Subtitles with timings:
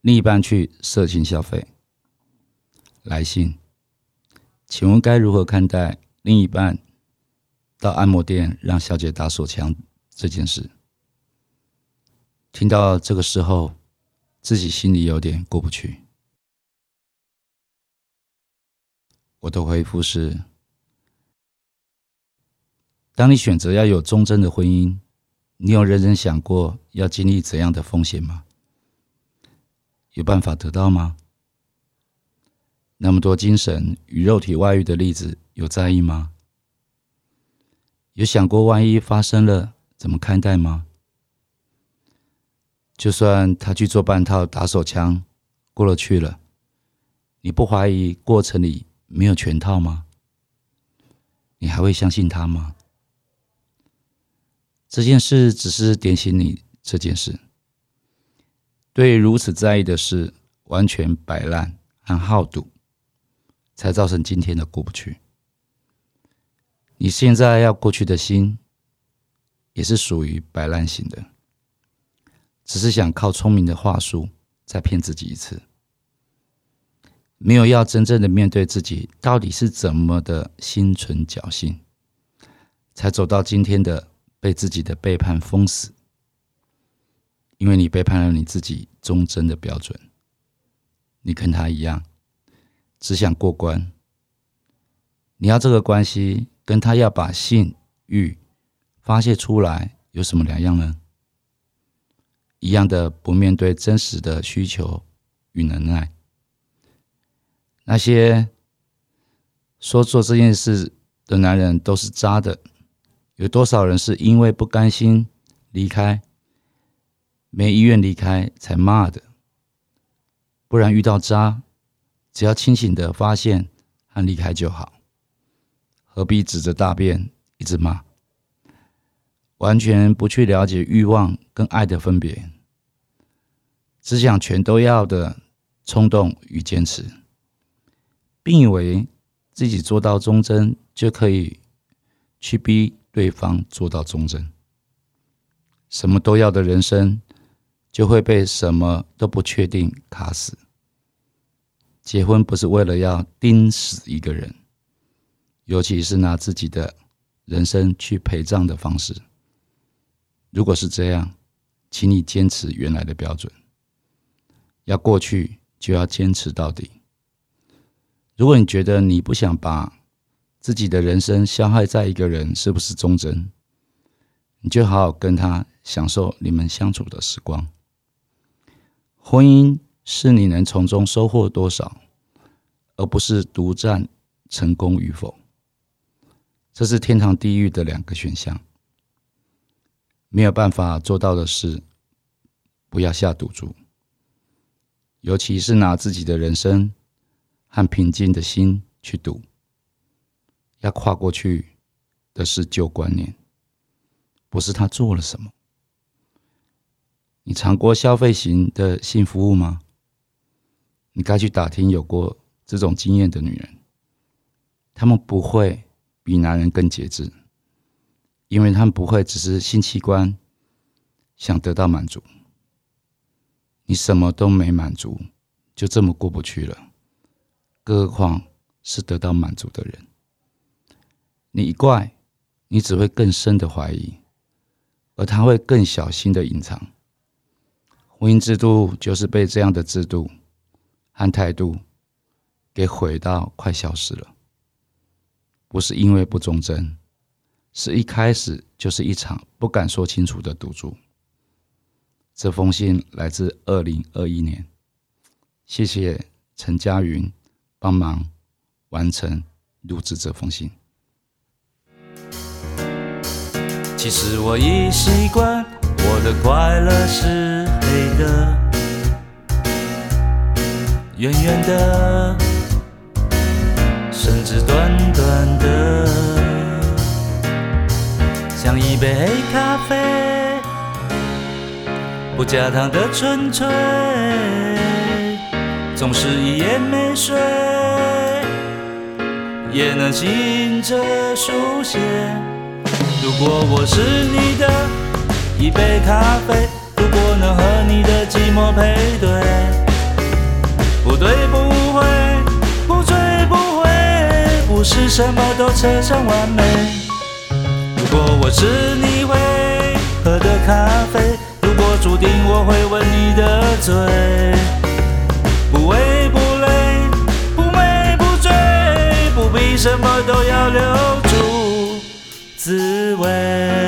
[0.00, 1.66] 另一半去色情消费，
[3.02, 3.58] 来信，
[4.66, 6.78] 请问该如何看待另一半
[7.78, 9.74] 到按摩店让小姐打手枪
[10.10, 10.70] 这件事？
[12.52, 13.74] 听到这个时候，
[14.40, 16.02] 自己心里有点过不去。
[19.40, 20.44] 我的回复是：
[23.14, 24.98] 当你选择要有忠贞的婚姻，
[25.58, 28.44] 你有认真想过要经历怎样的风险吗？
[30.18, 31.16] 有办法得到吗？
[32.96, 36.32] 那么多精神与肉体外遇的例子，有在意吗？
[38.14, 40.86] 有想过万一发生了怎么看待吗？
[42.96, 45.22] 就算他去做半套打手枪，
[45.72, 46.40] 过了去了，
[47.42, 50.06] 你不怀疑过程里没有全套吗？
[51.58, 52.74] 你还会相信他吗？
[54.88, 57.38] 这件事只是点醒你这件事。
[58.98, 62.68] 对如此在意的事，完全摆烂和好赌，
[63.76, 65.18] 才造成今天的过不去。
[66.96, 68.58] 你现在要过去的心，
[69.72, 71.26] 也是属于摆烂型的，
[72.64, 74.28] 只是想靠聪明的话术
[74.64, 75.62] 再骗自己一次，
[77.36, 81.78] 没有要真正的面对自己到底是怎么的心存侥幸，
[82.94, 84.08] 才走到今天的
[84.40, 85.92] 被自己的背叛封死。
[87.58, 89.98] 因为你背叛了你自己忠贞的标准，
[91.22, 92.02] 你跟他一样，
[92.98, 93.92] 只想过关。
[95.36, 97.74] 你要这个关系，跟他要把性
[98.06, 98.38] 欲
[99.00, 100.96] 发泄出来有什么两样呢？
[102.60, 105.02] 一样的，不面对真实的需求
[105.52, 106.12] 与能耐。
[107.84, 108.48] 那些
[109.78, 110.92] 说做这件事
[111.26, 112.58] 的男人都是渣的，
[113.36, 115.26] 有多少人是因为不甘心
[115.70, 116.20] 离开？
[117.50, 119.22] 没意愿离开才骂的，
[120.68, 121.62] 不然遇到渣，
[122.32, 123.68] 只要清醒的发现
[124.06, 125.00] 和离开就好，
[126.04, 128.04] 何必指着大便一直骂？
[129.56, 132.50] 完全不去了解欲望跟爱的分别，
[134.02, 135.40] 只想全都要的
[135.84, 137.04] 冲动与坚持，
[138.42, 139.08] 并以为
[139.52, 141.58] 自己做到忠贞就可以
[142.38, 144.52] 去逼对方做到忠贞，
[145.88, 147.20] 什么都要的人生。
[147.90, 150.56] 就会被什么都不确定卡死。
[152.02, 154.54] 结婚不是为了要钉死一个人，
[155.64, 156.94] 尤其是拿自己的
[157.44, 159.14] 人生去陪葬的方式。
[160.50, 161.34] 如果是这样，
[161.90, 163.52] 请你坚持原来的标准，
[164.84, 166.90] 要过去就要坚持到底。
[168.36, 169.92] 如果你觉得你不想把
[170.60, 173.50] 自己的人生消耗在一个人，是不是忠贞？
[174.60, 177.66] 你就好好跟他享受你们相处的时光。
[179.30, 182.00] 婚姻是你能从中收获多少，
[182.96, 184.08] 而不是独占
[184.48, 185.38] 成功与否。
[186.72, 188.58] 这是天堂地狱的两个选项。
[190.30, 191.82] 没有办法做到的事，
[192.88, 193.76] 不要下赌注。
[195.20, 196.90] 尤其是拿自己的人生
[197.66, 199.42] 和平静的心去赌。
[200.80, 201.76] 要跨过去
[202.32, 203.34] 的是旧观念，
[204.48, 205.52] 不是他做了什么。
[207.48, 209.80] 你尝过消费型的性服务吗？
[211.14, 212.36] 你该去打听有过
[212.66, 213.78] 这种经验的女人，
[214.92, 215.82] 她们不会
[216.22, 217.32] 比男人更节制，
[218.48, 220.36] 因为他们不会只是性器官
[221.38, 222.22] 想得到满足。
[223.86, 225.18] 你什么都没满足，
[225.74, 226.76] 就这么过不去了，
[227.82, 228.42] 更何况
[228.82, 230.06] 是得到满足的人。
[231.52, 232.14] 你一怪，
[232.68, 234.16] 你只会更深的怀疑，
[235.16, 236.88] 而他会更小心的隐藏。
[238.20, 240.28] 婚姻制度就是被这样的制度
[241.12, 241.76] 和态度
[242.74, 244.34] 给毁到快消失了，
[245.68, 246.98] 不是因为不忠贞，
[247.72, 250.96] 是一开始就是一场不敢说清楚的赌注。
[252.34, 254.66] 这封信来自二零二一年，
[255.64, 256.26] 谢谢
[256.56, 257.32] 陈佳云
[257.78, 258.28] 帮忙
[258.88, 259.40] 完成
[259.82, 260.68] 录制这封信。
[263.96, 265.64] 其实我已习惯，
[265.98, 267.67] 我的快乐是。
[267.88, 268.22] 黑的，
[271.16, 272.36] 远远的，
[274.12, 276.06] 甚至短短的，
[278.54, 279.96] 像一杯黑咖啡，
[282.36, 283.66] 不加糖的纯粹，
[285.96, 287.34] 总是一夜没睡，
[289.72, 291.98] 也能醒着书写。
[293.22, 294.68] 如果我是你的
[295.58, 296.68] 一杯咖啡，
[297.20, 299.28] 我能和你的寂寞配对，
[301.04, 301.56] 不对不
[301.92, 302.04] 会，
[302.86, 303.16] 不醉
[303.48, 303.88] 不回，
[304.68, 306.62] 不是什么都扯上完美。
[307.96, 309.36] 如果我是你会
[310.24, 313.94] 喝的咖啡，如果注定我会吻你的嘴，
[315.72, 316.68] 不为不累，
[317.56, 318.52] 不美不醉，
[319.34, 320.80] 不必什么都要留
[321.24, 322.00] 住
[322.56, 323.87] 滋味。